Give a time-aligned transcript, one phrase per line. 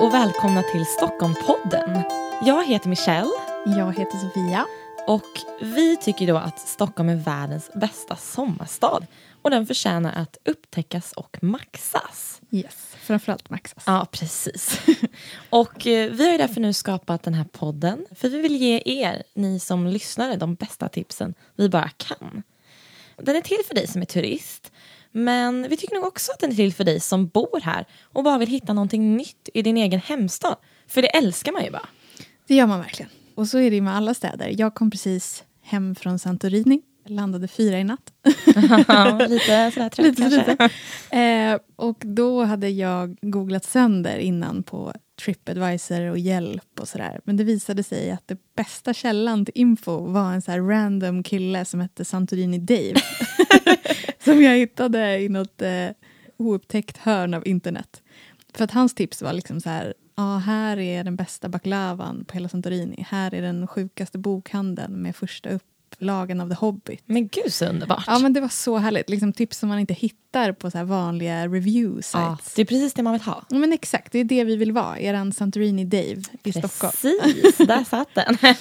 [0.00, 2.02] och välkomna till Stockholmpodden.
[2.46, 3.30] Jag heter Michelle
[3.66, 4.66] Jag heter Sofia.
[5.06, 9.06] och vi tycker då att Stockholm är världens bästa sommarstad
[9.42, 12.40] och den förtjänar att upptäckas och maxas.
[12.50, 13.84] Yes, framförallt Maxas.
[13.86, 14.80] Ja, precis.
[15.50, 18.82] Och eh, vi har ju därför nu skapat den här podden för vi vill ge
[18.84, 22.42] er, ni som lyssnare, de bästa tipsen vi bara kan.
[23.16, 24.72] Den är till för dig som är turist
[25.12, 28.24] men vi tycker nog också att den är till för dig som bor här och
[28.24, 30.56] bara vill hitta någonting nytt i din egen hemstad.
[30.88, 31.88] För det älskar man ju bara.
[32.46, 33.10] Det gör man verkligen.
[33.34, 34.54] Och så är det ju med alla städer.
[34.58, 36.82] Jag kom precis hem från Santorini.
[37.06, 38.12] Landade fyra i natt.
[39.28, 40.50] Lite sådär trött Lite, kanske.
[40.50, 40.70] lite.
[41.16, 44.92] Eh, och då hade jag googlat sönder innan på
[45.24, 47.20] Tripadvisor och hjälp och sådär.
[47.24, 51.22] Men det visade sig att det bästa källan till info var en så här random
[51.22, 52.94] kille som hette Santorini Dave.
[54.30, 55.88] som jag hittade i något eh,
[56.36, 58.02] oupptäckt hörn av internet.
[58.54, 62.34] För att hans tips var liksom så här, ja här är den bästa baklavan på
[62.34, 63.06] hela Santorini.
[63.08, 67.02] Här är den sjukaste bokhandeln med första upplagan av The Hobbit.
[67.06, 68.04] Men gud så underbart.
[68.06, 69.10] Ja men det var så härligt.
[69.10, 72.12] Liksom tips som man inte hittar på så vanliga review sites.
[72.14, 73.44] Ja, det är precis det man vill ha.
[73.48, 74.98] Ja, men exakt, det är det vi vill vara.
[74.98, 76.92] Eran Santorini Dave i Stockholm.
[77.22, 78.36] Precis, där satt den.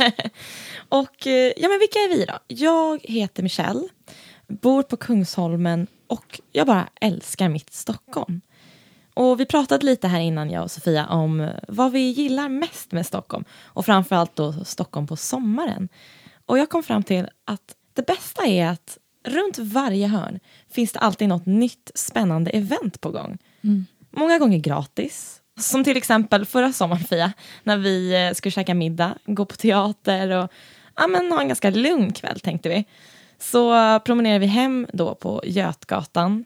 [0.90, 2.34] och eh, ja, men vilka är vi då?
[2.48, 3.88] Jag heter Michelle,
[4.50, 8.42] bor på Kungsholmen och jag bara älskar mitt Stockholm.
[9.14, 13.06] Och vi pratade lite här innan jag och Sofia om vad vi gillar mest med
[13.06, 15.90] Stockholm och framförallt då Stockholm på sommaren.
[16.46, 20.40] Och jag kom fram till att det bästa är att runt varje hörn
[20.72, 23.38] finns det alltid något nytt spännande event på gång.
[24.12, 25.42] Många gånger gratis.
[25.60, 27.34] Som till exempel förra sommaren, Fia,
[27.64, 30.52] när vi eh, skulle käka middag, gå på teater och
[30.96, 32.86] ja, men, ha en ganska lugn kväll, tänkte vi.
[33.40, 36.46] Så promenerade vi hem då på Götgatan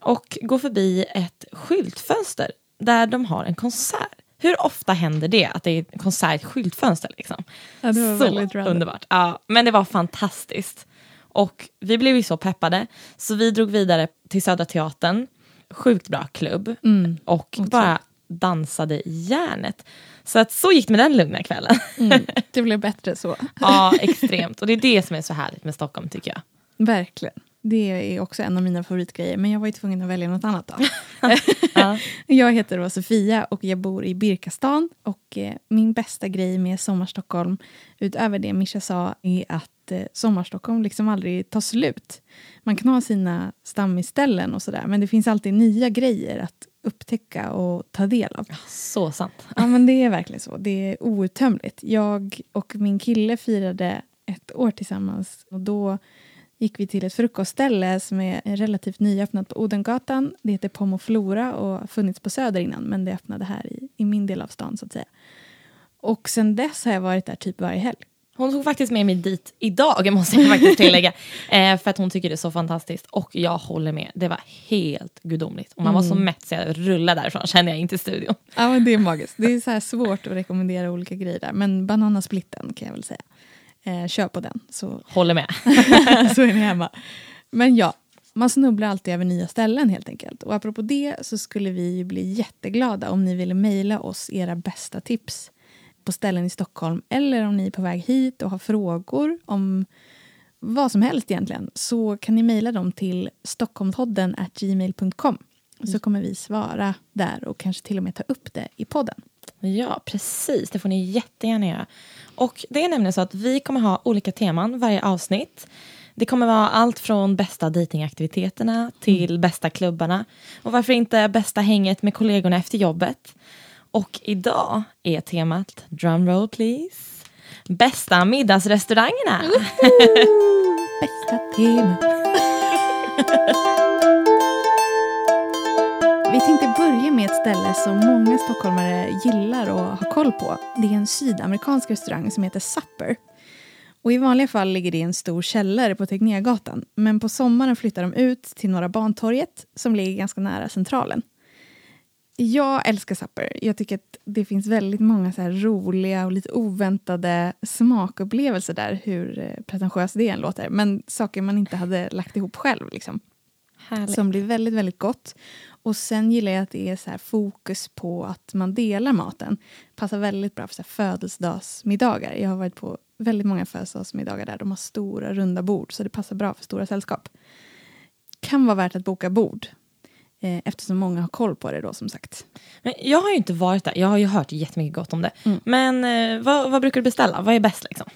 [0.00, 4.14] och går förbi ett skyltfönster där de har en konsert.
[4.38, 7.10] Hur ofta händer det att det är en konsert i ett skyltfönster?
[7.16, 7.44] Liksom?
[7.80, 8.72] Ja, det var så väldigt random.
[8.72, 9.06] underbart.
[9.08, 10.86] Ja, men det var fantastiskt.
[11.18, 15.26] Och vi blev ju så peppade, så vi drog vidare till Södra Teatern.
[15.70, 16.74] Sjukt bra klubb.
[16.84, 17.16] Mm.
[17.24, 17.98] Och bara
[18.30, 19.84] dansade järnet.
[20.24, 21.76] Så att så gick det med den lugna kvällen.
[21.98, 22.26] Mm.
[22.50, 23.36] Det blev bättre så.
[23.60, 24.60] ja, extremt.
[24.60, 26.42] Och det är det som är så härligt med Stockholm tycker jag.
[26.86, 27.34] Verkligen.
[27.62, 29.36] Det är också en av mina favoritgrejer.
[29.36, 30.74] Men jag var ju tvungen att välja något annat då.
[31.74, 31.98] Ja.
[32.26, 34.88] Jag heter då Sofia och jag bor i Birkastan.
[35.02, 37.58] Och eh, min bästa grej med Sommarstockholm,
[37.98, 42.22] utöver det Mischa sa, är att eh, Sommarstockholm liksom aldrig tar slut.
[42.62, 47.52] Man kan ha sina stammisställen och sådär, men det finns alltid nya grejer att upptäcka
[47.52, 48.46] och ta del av.
[48.68, 49.48] Så sant.
[49.56, 50.56] Ja, men det är verkligen så.
[50.56, 51.82] Det är outtömligt.
[51.82, 55.98] Jag och min kille firade ett år tillsammans och då
[56.58, 60.34] gick vi till ett frukostställe som är relativt nyöppnat på Odengatan.
[60.42, 63.88] Det heter Pomo Flora och har funnits på Söder innan men det öppnade här i,
[63.96, 65.04] i min del av stan så att säga.
[66.00, 67.98] Och sen dess har jag varit där typ varje helg.
[68.40, 71.12] Hon tog faktiskt med mig dit idag, måste jag faktiskt tillägga.
[71.50, 73.06] eh, för att hon tycker det är så fantastiskt.
[73.06, 74.10] Och jag håller med.
[74.14, 75.72] Det var helt gudomligt.
[75.76, 78.34] Och man var så mätt så jag rullade därifrån, kände jag, in till studion.
[78.56, 79.34] Ja, men det är magiskt.
[79.36, 81.52] Det är så här svårt att rekommendera olika grejer där.
[81.52, 83.20] Men bananasplitten kan jag väl säga.
[83.82, 85.46] Eh, kör på den så Håller med.
[86.34, 86.90] så är ni hemma.
[87.50, 87.94] Men ja,
[88.32, 90.42] man snubblar alltid över nya ställen helt enkelt.
[90.42, 95.00] Och apropå det så skulle vi bli jätteglada om ni ville mejla oss era bästa
[95.00, 95.50] tips
[96.04, 99.84] på ställen i Stockholm eller om ni är på väg hit och har frågor om
[100.60, 105.38] vad som helst egentligen så kan ni mejla dem till stockholmpodden gmail.com
[105.84, 109.22] så kommer vi svara där och kanske till och med ta upp det i podden.
[109.60, 110.70] Ja, precis.
[110.70, 111.86] Det får ni jättegärna göra.
[112.34, 115.66] Och det är nämligen så att vi kommer ha olika teman varje avsnitt.
[116.14, 120.24] Det kommer vara allt från bästa datingaktiviteterna till bästa klubbarna.
[120.62, 123.34] Och varför inte bästa hänget med kollegorna efter jobbet.
[123.92, 127.24] Och idag är temat, drumroll please,
[127.68, 129.40] bästa middagsrestaurangerna.
[131.00, 131.96] Bästa tema.
[136.32, 140.58] Vi tänkte börja med ett ställe som många stockholmare gillar och har koll på.
[140.76, 143.16] Det är en sydamerikansk restaurang som heter Supper.
[144.02, 146.84] Och I vanliga fall ligger det i en stor källare på Tegnérgatan.
[146.94, 151.22] Men på sommaren flyttar de ut till Norra Bantorget som ligger ganska nära Centralen.
[152.42, 153.58] Jag älskar Supper.
[153.62, 159.38] Jag tycker att det finns väldigt många så roliga och lite oväntade smakupplevelser där, hur
[159.38, 160.68] eh, pretentiöst det än låter.
[160.70, 162.88] Men saker man inte hade lagt ihop själv.
[162.92, 163.20] Liksom
[163.76, 164.14] Härligt.
[164.14, 165.34] som blir väldigt, väldigt gott.
[165.82, 169.58] Och sen gillar jag att det är så fokus på att man delar maten.
[169.96, 172.34] Passar väldigt bra för så födelsedagsmiddagar.
[172.34, 176.10] Jag har varit på väldigt många födelsedagsmiddagar där de har stora runda bord så det
[176.10, 177.28] passar bra för stora sällskap.
[178.40, 179.66] Kan vara värt att boka bord.
[180.42, 182.44] Eh, eftersom många har koll på det då som sagt.
[182.82, 185.30] Men jag har ju inte varit där, jag har ju hört jättemycket gott om det.
[185.42, 185.60] Mm.
[185.64, 187.40] Men eh, vad, vad brukar du beställa?
[187.40, 188.06] Vad är bäst liksom?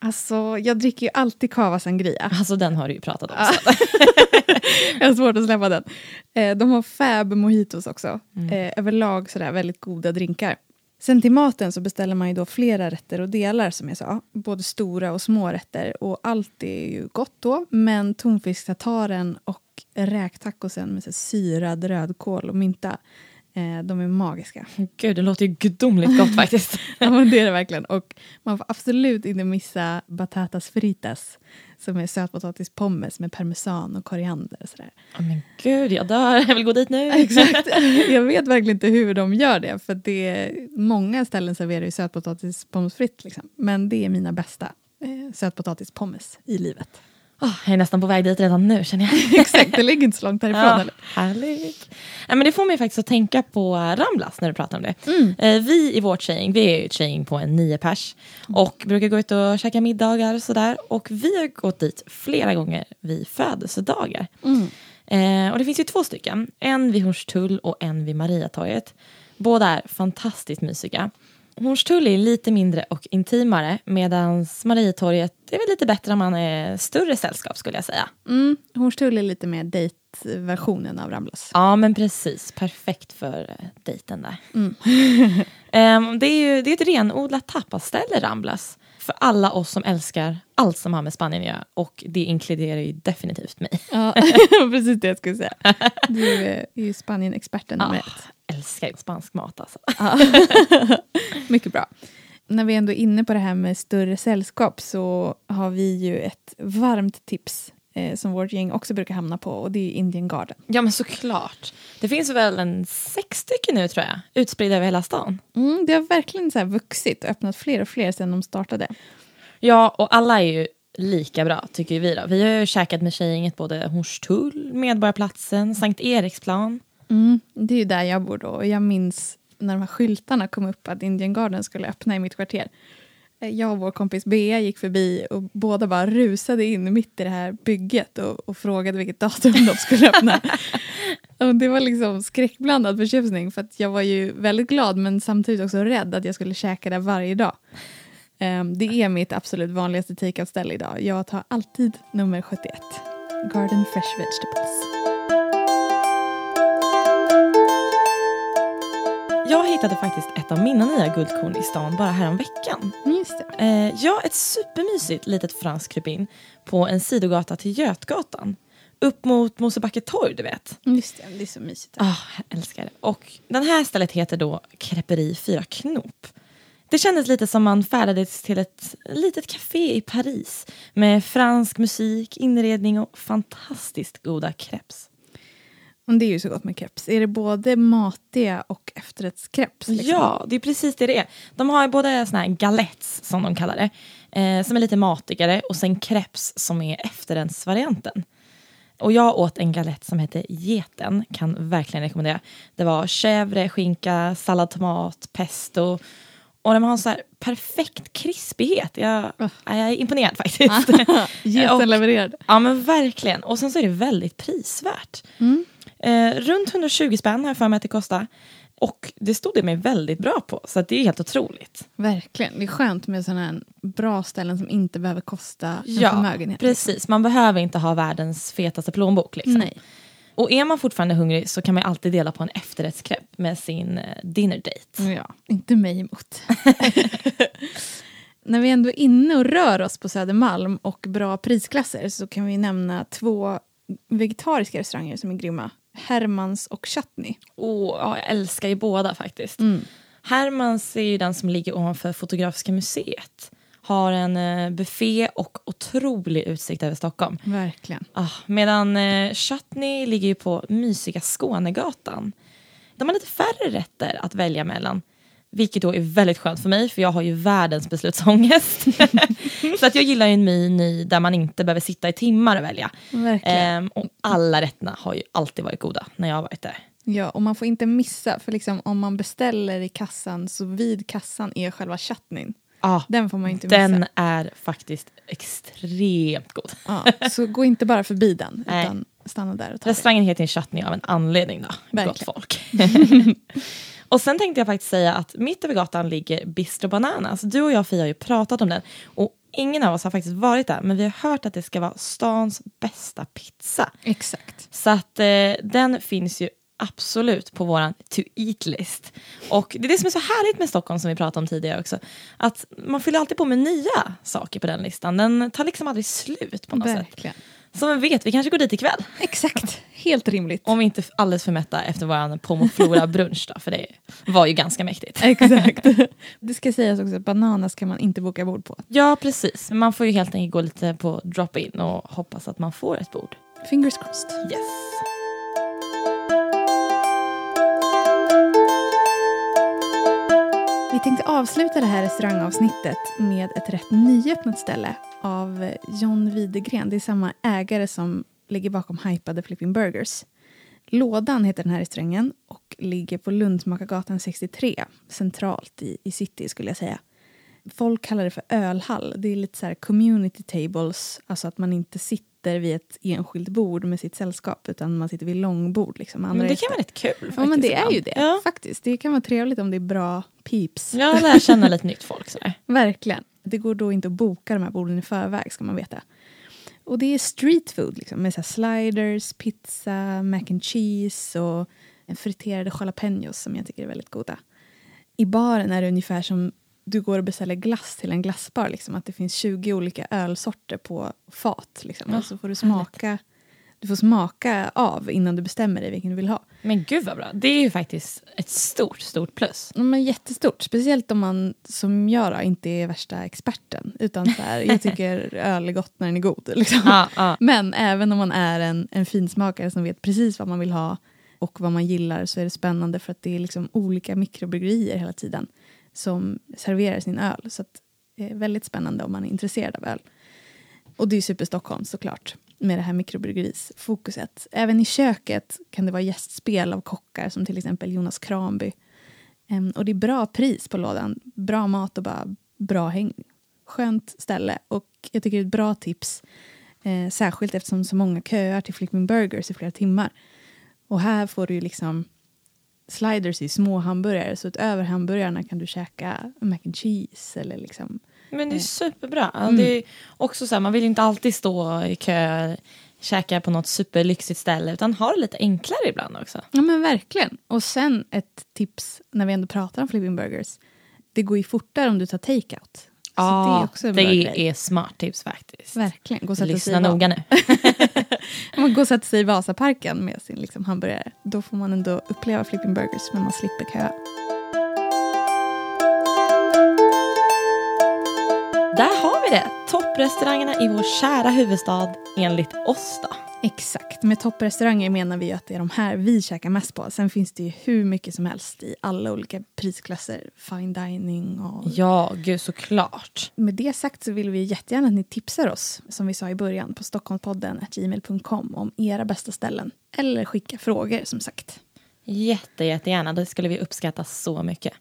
[0.00, 2.30] Alltså, jag dricker ju alltid cava sangria.
[2.38, 3.36] Alltså den har du ju pratat om.
[3.38, 3.52] Ja.
[3.52, 3.70] så.
[5.00, 5.84] jag har svårt att släppa den.
[6.34, 8.20] Eh, de har fab mojitos också.
[8.36, 8.72] Mm.
[8.76, 10.56] Överlag sådär väldigt goda drinkar.
[11.00, 14.20] Sen till maten så beställer man ju då flera rätter och delar som jag sa.
[14.34, 16.02] Både stora och små rätter.
[16.02, 17.66] Och allt är ju gott då.
[17.70, 19.62] Men tonfisktartaren och
[19.94, 22.98] räktacosen med så syrad rödkål och mynta.
[23.58, 24.66] Eh, de är magiska.
[24.96, 26.78] Gud, det låter ju gudomligt gott faktiskt.
[26.98, 27.84] Ja, men det är det verkligen.
[27.84, 31.38] Och man får absolut inte missa batatas fritas
[31.78, 34.58] som är sötpotatispommes med parmesan och koriander.
[34.62, 34.90] Och sådär.
[35.12, 36.44] Ja, men gud, jag dör.
[36.48, 37.10] Jag vill gå dit nu.
[37.10, 37.68] Exakt.
[38.08, 39.78] Jag vet verkligen inte hur de gör det.
[39.78, 43.24] För det är, många ställen serverar ju sötpotatispommes fritt.
[43.24, 43.48] Liksom.
[43.56, 47.00] Men det är mina bästa eh, sötpotatispommes i livet.
[47.40, 49.40] Åh, jag är nästan på väg dit redan nu känner jag.
[49.40, 50.62] Exakt, det ligger inte så långt härifrån.
[50.62, 50.94] Ja, Eller?
[51.14, 51.88] härligt.
[52.28, 54.94] Ja, men det får mig faktiskt att tänka på Ramblas när du pratar om det.
[55.06, 55.34] Mm.
[55.38, 58.16] Eh, vi i vårt tjejgäng, vi är ju ett tjejgäng på en nio pers
[58.48, 60.76] och brukar gå ut och käka middagar och sådär.
[60.92, 64.26] Och vi har gått dit flera gånger vid födelsedagar.
[64.44, 64.68] Mm.
[65.06, 68.94] Eh, och det finns ju två stycken, en vid Hornstull och en vid Mariatorget.
[69.36, 71.10] Båda är fantastiskt mysiga.
[71.60, 76.76] Hornstull är lite mindre och intimare medan Mariatorget är väl lite bättre om man är
[76.76, 78.08] större sällskap skulle jag säga.
[78.28, 78.56] Mm.
[78.74, 81.50] Hornstull är lite mer dejtversionen av Ramblas.
[81.54, 82.52] Ja, men precis.
[82.52, 84.36] Perfekt för eh, dejten där.
[84.54, 84.74] Mm.
[85.72, 88.78] Ehm, det är ju det är ett renodlat tapasställe, Ramblas.
[88.98, 91.64] För alla oss som älskar allt som har med Spanien att göra.
[91.74, 93.80] Och det inkluderar ju definitivt mig.
[93.92, 94.12] Ja,
[94.70, 95.52] precis det jag skulle säga.
[96.08, 98.37] Du är ju Spanien-experten ett.
[98.58, 99.78] Älskar ju spansk mat alltså.
[99.98, 100.18] Ja.
[101.48, 101.86] Mycket bra.
[102.46, 106.18] När vi ändå är inne på det här med större sällskap så har vi ju
[106.18, 110.28] ett varmt tips eh, som vårt gäng också brukar hamna på och det är Indian
[110.28, 110.56] Garden.
[110.66, 111.74] Ja, men såklart.
[112.00, 114.20] Det finns väl en sex stycken nu tror jag.
[114.42, 115.38] Utspridda över hela stan.
[115.56, 118.88] Mm, det har verkligen så här vuxit och öppnat fler och fler sedan de startade.
[119.60, 120.66] Ja, och alla är ju
[120.98, 122.26] lika bra tycker vi då.
[122.26, 126.80] Vi har ju käkat med tjejgänget både Hornstull, Medborgarplatsen, Sankt Eriksplan.
[127.10, 130.48] Mm, det är ju där jag bor då och jag minns när de här skyltarna
[130.48, 132.68] kom upp att Indian Garden skulle öppna i mitt kvarter.
[133.40, 137.24] Eh, Jag och vår kompis Bea gick förbi och båda bara rusade in mitt i
[137.24, 140.40] det här bygget och, och frågade vilket datum de skulle öppna.
[141.38, 145.64] och det var liksom skräckblandad förtjusning för att jag var ju väldigt glad men samtidigt
[145.64, 147.56] också rädd att jag skulle käka där varje dag.
[148.38, 151.02] Ehm, det är mitt absolut vanligaste take-out-ställe idag.
[151.02, 152.72] Jag tar alltid nummer 71.
[153.54, 154.97] Garden Fresh Vegetables.
[159.50, 162.92] Jag hittade faktiskt ett av mina nya guldkorn i stan bara här om veckan.
[163.04, 163.64] Just det.
[163.64, 166.26] Eh, ja, ett supermysigt litet franskt krypin
[166.64, 168.56] på en sidogata till Götgatan.
[169.00, 170.78] Upp mot Mosebacke torg, du vet.
[170.82, 171.96] Just det, det är så mysigt.
[171.98, 172.90] Ah, jag älskar det.
[173.00, 176.26] Och den här stället heter då Creperi 4 Knop.
[176.90, 182.36] Det kändes lite som man färdades till ett litet café i Paris med fransk musik,
[182.36, 185.10] inredning och fantastiskt goda crepes.
[186.08, 187.08] Och det är ju så gott med crepes.
[187.08, 189.88] Är det både matiga och efterrättscrepes?
[189.88, 190.10] Liksom?
[190.10, 191.26] Ja, det är precis det det är.
[191.56, 193.90] De har både såna här galettes, som de kallar det,
[194.40, 198.24] eh, som är lite matigare och sen crepes som är efterrättsvarianten.
[198.98, 202.40] Och jag åt en galett som heter Geten, kan verkligen rekommendera.
[202.76, 205.98] Det var chèvre, skinka, sallad, tomat, pesto.
[206.62, 208.96] Och de har en så här perfekt krispighet.
[208.96, 209.48] Jag, Uh.
[209.64, 210.88] jag är imponerad faktiskt.
[211.42, 212.34] Geten levererad.
[212.46, 213.42] Ja men verkligen.
[213.42, 215.22] Och sen så är det väldigt prisvärt.
[215.38, 215.64] Mm.
[215.98, 218.26] Eh, runt 120 spänn har jag för mig att det kostar.
[218.80, 220.60] Och det stod det mig väldigt bra på.
[220.64, 221.88] Så det är helt otroligt.
[221.96, 222.58] Verkligen.
[222.58, 226.60] Det är skönt med sådana här bra ställen som inte behöver kosta en Ja, förmögenhet.
[226.60, 227.08] precis.
[227.08, 229.36] Man behöver inte ha världens fetaste plånbok.
[229.36, 229.54] Liksom.
[229.54, 229.78] Nej.
[230.34, 233.98] Och är man fortfarande hungrig så kan man alltid dela på en efterrättskräpp med sin
[233.98, 235.12] eh, dinner date.
[235.12, 236.42] Ja, inte mig emot.
[238.44, 242.44] När vi ändå är inne och rör oss på Södermalm och bra prisklasser så kan
[242.46, 243.58] vi nämna två
[244.08, 245.70] vegetariska restauranger som är grymma.
[245.98, 247.34] Hermans och Chutney.
[247.56, 249.60] Ja, jag älskar ju båda faktiskt.
[249.60, 249.80] Mm.
[250.22, 253.50] Hermans är ju den som ligger ovanför Fotografiska museet.
[253.82, 257.38] Har en eh, buffé och otrolig utsikt över Stockholm.
[257.44, 258.04] Verkligen.
[258.12, 262.32] Ah, medan eh, Chutney ligger ju på mysiga Skånegatan.
[262.96, 265.02] De har lite färre rätter att välja mellan.
[265.50, 268.82] Vilket då är väldigt skönt för mig, för jag har ju världens beslutsångest.
[269.80, 272.62] så att jag gillar ju en meny där man inte behöver sitta i timmar och
[272.64, 272.90] välja.
[273.42, 276.78] Ehm, och alla rätterna har ju alltid varit goda när jag har varit där.
[277.04, 281.06] Ja, och man får inte missa, för liksom, om man beställer i kassan så vid
[281.06, 282.54] kassan är själva chutneyn.
[282.80, 283.78] Ah, Den får man inte missa.
[283.78, 286.72] den är faktiskt extremt god.
[286.86, 288.84] Ja, så gå inte bara förbi den, Nej.
[288.84, 289.90] utan stanna där och ta det.
[289.90, 292.34] Restaurangen heter en chutney av en anledning då, gott Verkligen.
[292.34, 292.60] folk.
[294.08, 297.40] och sen tänkte jag faktiskt säga att mitt över gatan ligger Bistro Bananas.
[297.40, 300.34] Du och jag Fia har ju pratat om den och ingen av oss har faktiskt
[300.34, 303.90] varit där men vi har hört att det ska vara stans bästa pizza.
[304.02, 304.74] Exakt.
[304.74, 309.12] Så att eh, den finns ju absolut på våran to eat-list.
[309.48, 311.80] Och det är det som är så härligt med Stockholm som vi pratade om tidigare
[311.80, 311.98] också.
[312.36, 315.16] Att man fyller alltid på med nya saker på den listan.
[315.16, 317.34] Den tar liksom aldrig slut på något sätt.
[317.72, 319.04] Som vi vet, vi kanske går dit ikväll.
[319.20, 319.82] Exakt.
[319.92, 320.62] Helt rimligt.
[320.64, 323.86] Om vi inte är alldeles för mätta efter vår Pomoflora brunch då, för det
[324.26, 325.20] var ju ganska mäktigt.
[325.22, 325.86] Exakt.
[326.40, 328.76] Det ska sägas också att bananas kan man inte boka bord på.
[328.88, 329.70] Ja, precis.
[329.70, 332.98] Men man får ju helt enkelt gå lite på drop-in och hoppas att man får
[332.98, 333.36] ett bord.
[333.70, 334.30] Fingers crossed.
[334.52, 334.68] Yes.
[340.92, 346.90] Vi tänkte avsluta det här restaurangavsnittet med ett rätt nyöppnat ställe av John Widegren.
[346.90, 350.24] Det är samma ägare som ligger bakom hypade Flipping Burgers.
[350.86, 356.70] Lådan heter den här restaurangen och ligger på Lundsmakargatan 63, centralt i, i city skulle
[356.70, 356.98] jag säga.
[357.74, 359.14] Folk kallar det för ölhall.
[359.18, 363.48] Det är lite så här community tables, alltså att man inte sitter vid ett enskilt
[363.48, 365.98] bord med sitt sällskap utan man sitter vid långbord.
[365.98, 367.38] Liksom, andra Men det kan vara rätt kul faktiskt.
[367.38, 368.12] Ja, men det är ju det.
[368.16, 368.40] Ja.
[368.44, 368.84] Faktiskt.
[368.84, 370.94] Det kan vara trevligt om det är bra peeps.
[370.94, 372.52] Jag lär känna lite nytt folk sådär.
[372.66, 373.24] Verkligen.
[373.48, 376.02] Det går då inte att boka de här borden i förväg ska man veta.
[376.84, 381.68] Och det är street food liksom, med så sliders, pizza, mac and cheese och
[382.16, 384.38] friterade jalapenos som jag tycker är väldigt goda.
[385.16, 386.52] I baren är det ungefär som
[386.84, 388.68] du går och beställer glass till en glassbar.
[388.68, 391.80] Liksom, att det finns 20 olika ölsorter på fat.
[391.82, 393.18] Liksom, Ja, och så får du smaka,
[393.80, 396.44] du får smaka av innan du bestämmer dig vilken du vill ha.
[396.62, 397.30] Men gud vad bra.
[397.34, 399.72] Det är ju faktiskt ett stort, stort plus.
[399.74, 403.92] Ja, Men jättestort, speciellt om man som jag då, inte är värsta experten.
[404.00, 406.50] Utan så här, jag tycker öl är gott när den är god.
[406.54, 406.80] Liksom.
[406.84, 407.36] Ja, ja.
[407.40, 410.96] Men även om man är en, en finsmakare som vet precis vad man vill ha
[411.38, 414.96] och vad man gillar så är det spännande för att det är liksom olika mikrobryggerier
[414.96, 415.46] hela tiden
[415.92, 417.50] som serverar sin öl.
[417.50, 417.64] Så
[418.16, 419.98] det är väldigt spännande om man är intresserad av öl.
[420.96, 424.46] Och det är Super Stockholm såklart med det här mikrobryggerifokuset.
[424.52, 428.72] Även i köket kan det vara gästspel av kockar som till exempel Jonas Kranby.
[429.48, 433.12] Ehm, och det är bra pris på lådan, bra mat och bara bra häng.
[433.66, 436.22] Skönt ställe och jag tycker det är ett bra tips
[436.82, 440.10] Eh, särskilt eftersom så många köar till Flipping Burgers i flera timmar.
[440.88, 442.04] Och här får du ju liksom
[442.88, 444.36] sliders i små hamburgare.
[444.36, 447.98] Så utöver hamburgarna kan du käka mac and cheese eller liksom.
[448.30, 448.62] Men det är Eh.
[448.62, 449.30] superbra.
[449.34, 449.56] Mm.
[449.56, 449.82] Det är
[450.16, 452.56] också så här, man vill inte alltid stå i kö,
[453.00, 456.40] käka på något superlyxigt ställe, utan ha det lite enklare ibland också.
[456.50, 457.36] Ja men verkligen.
[457.48, 460.58] Och sen ett tips när vi ändå pratar om Flipping Burgers.
[461.12, 462.88] Det går ju fortare om du tar takeout.
[463.74, 465.76] Så det är det är smart tips faktiskt.
[465.76, 466.26] Verkligen.
[466.26, 467.22] Gå och Lyssna noga nu.
[468.56, 471.10] om man går och sätter sig i Vasaparken med sin liksom hamburgare.
[471.24, 473.92] Då får man ändå uppleva Flipping Burgers men man slipper köa.
[478.78, 479.50] Där har vi det.
[479.68, 483.08] Topprestaurangerna i vår kära huvudstad enligt oss då.
[483.42, 484.02] Exakt.
[484.02, 486.90] Med topprestauranger menar vi att det är de här vi käkar mest på.
[486.90, 490.30] Sen finns det ju hur mycket som helst i alla olika prisklasser.
[490.36, 491.64] Fine dining och...
[491.66, 493.32] Ja, gud såklart.
[493.34, 496.34] Med det sagt så vill vi jättegärna att ni tipsar oss, som vi sa i
[496.34, 499.70] början, på stockholmspodden gmail.com om era bästa ställen.
[499.96, 501.60] Eller skicka frågor som sagt.
[502.04, 503.12] Jätte, jättegärna.
[503.12, 504.72] Det skulle vi uppskatta så mycket.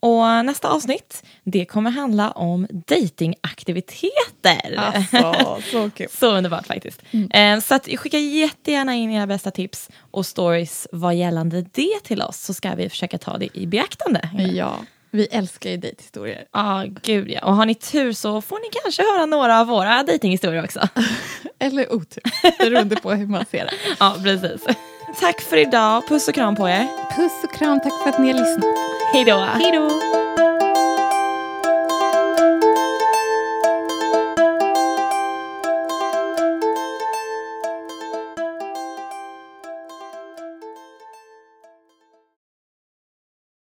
[0.00, 4.74] Och nästa avsnitt, det kommer handla om datingaktiviteter.
[4.76, 6.06] Alltså, så kul.
[6.10, 7.02] Så underbart faktiskt.
[7.30, 12.22] Eh, Så att skicka jättegärna in era bästa tips och stories vad gällande det till
[12.22, 14.30] oss så ska vi försöka ta det i beaktande.
[14.54, 14.74] Ja,
[15.10, 16.44] vi älskar ju dejthistorier.
[16.52, 17.44] Ja, gud ja.
[17.44, 20.88] Och har ni tur så får ni kanske höra några av våra datinghistorier också.
[21.58, 22.22] Eller otur,
[22.58, 23.72] beroende på hur man ser det.
[24.00, 24.66] Ja, precis.
[25.20, 26.08] Tack för idag.
[26.08, 26.86] Puss och kram på er.
[27.16, 28.64] Puss och kram, tack för att ni har lyssnat.
[29.12, 29.38] Hej då.
[29.40, 30.17] Hej då!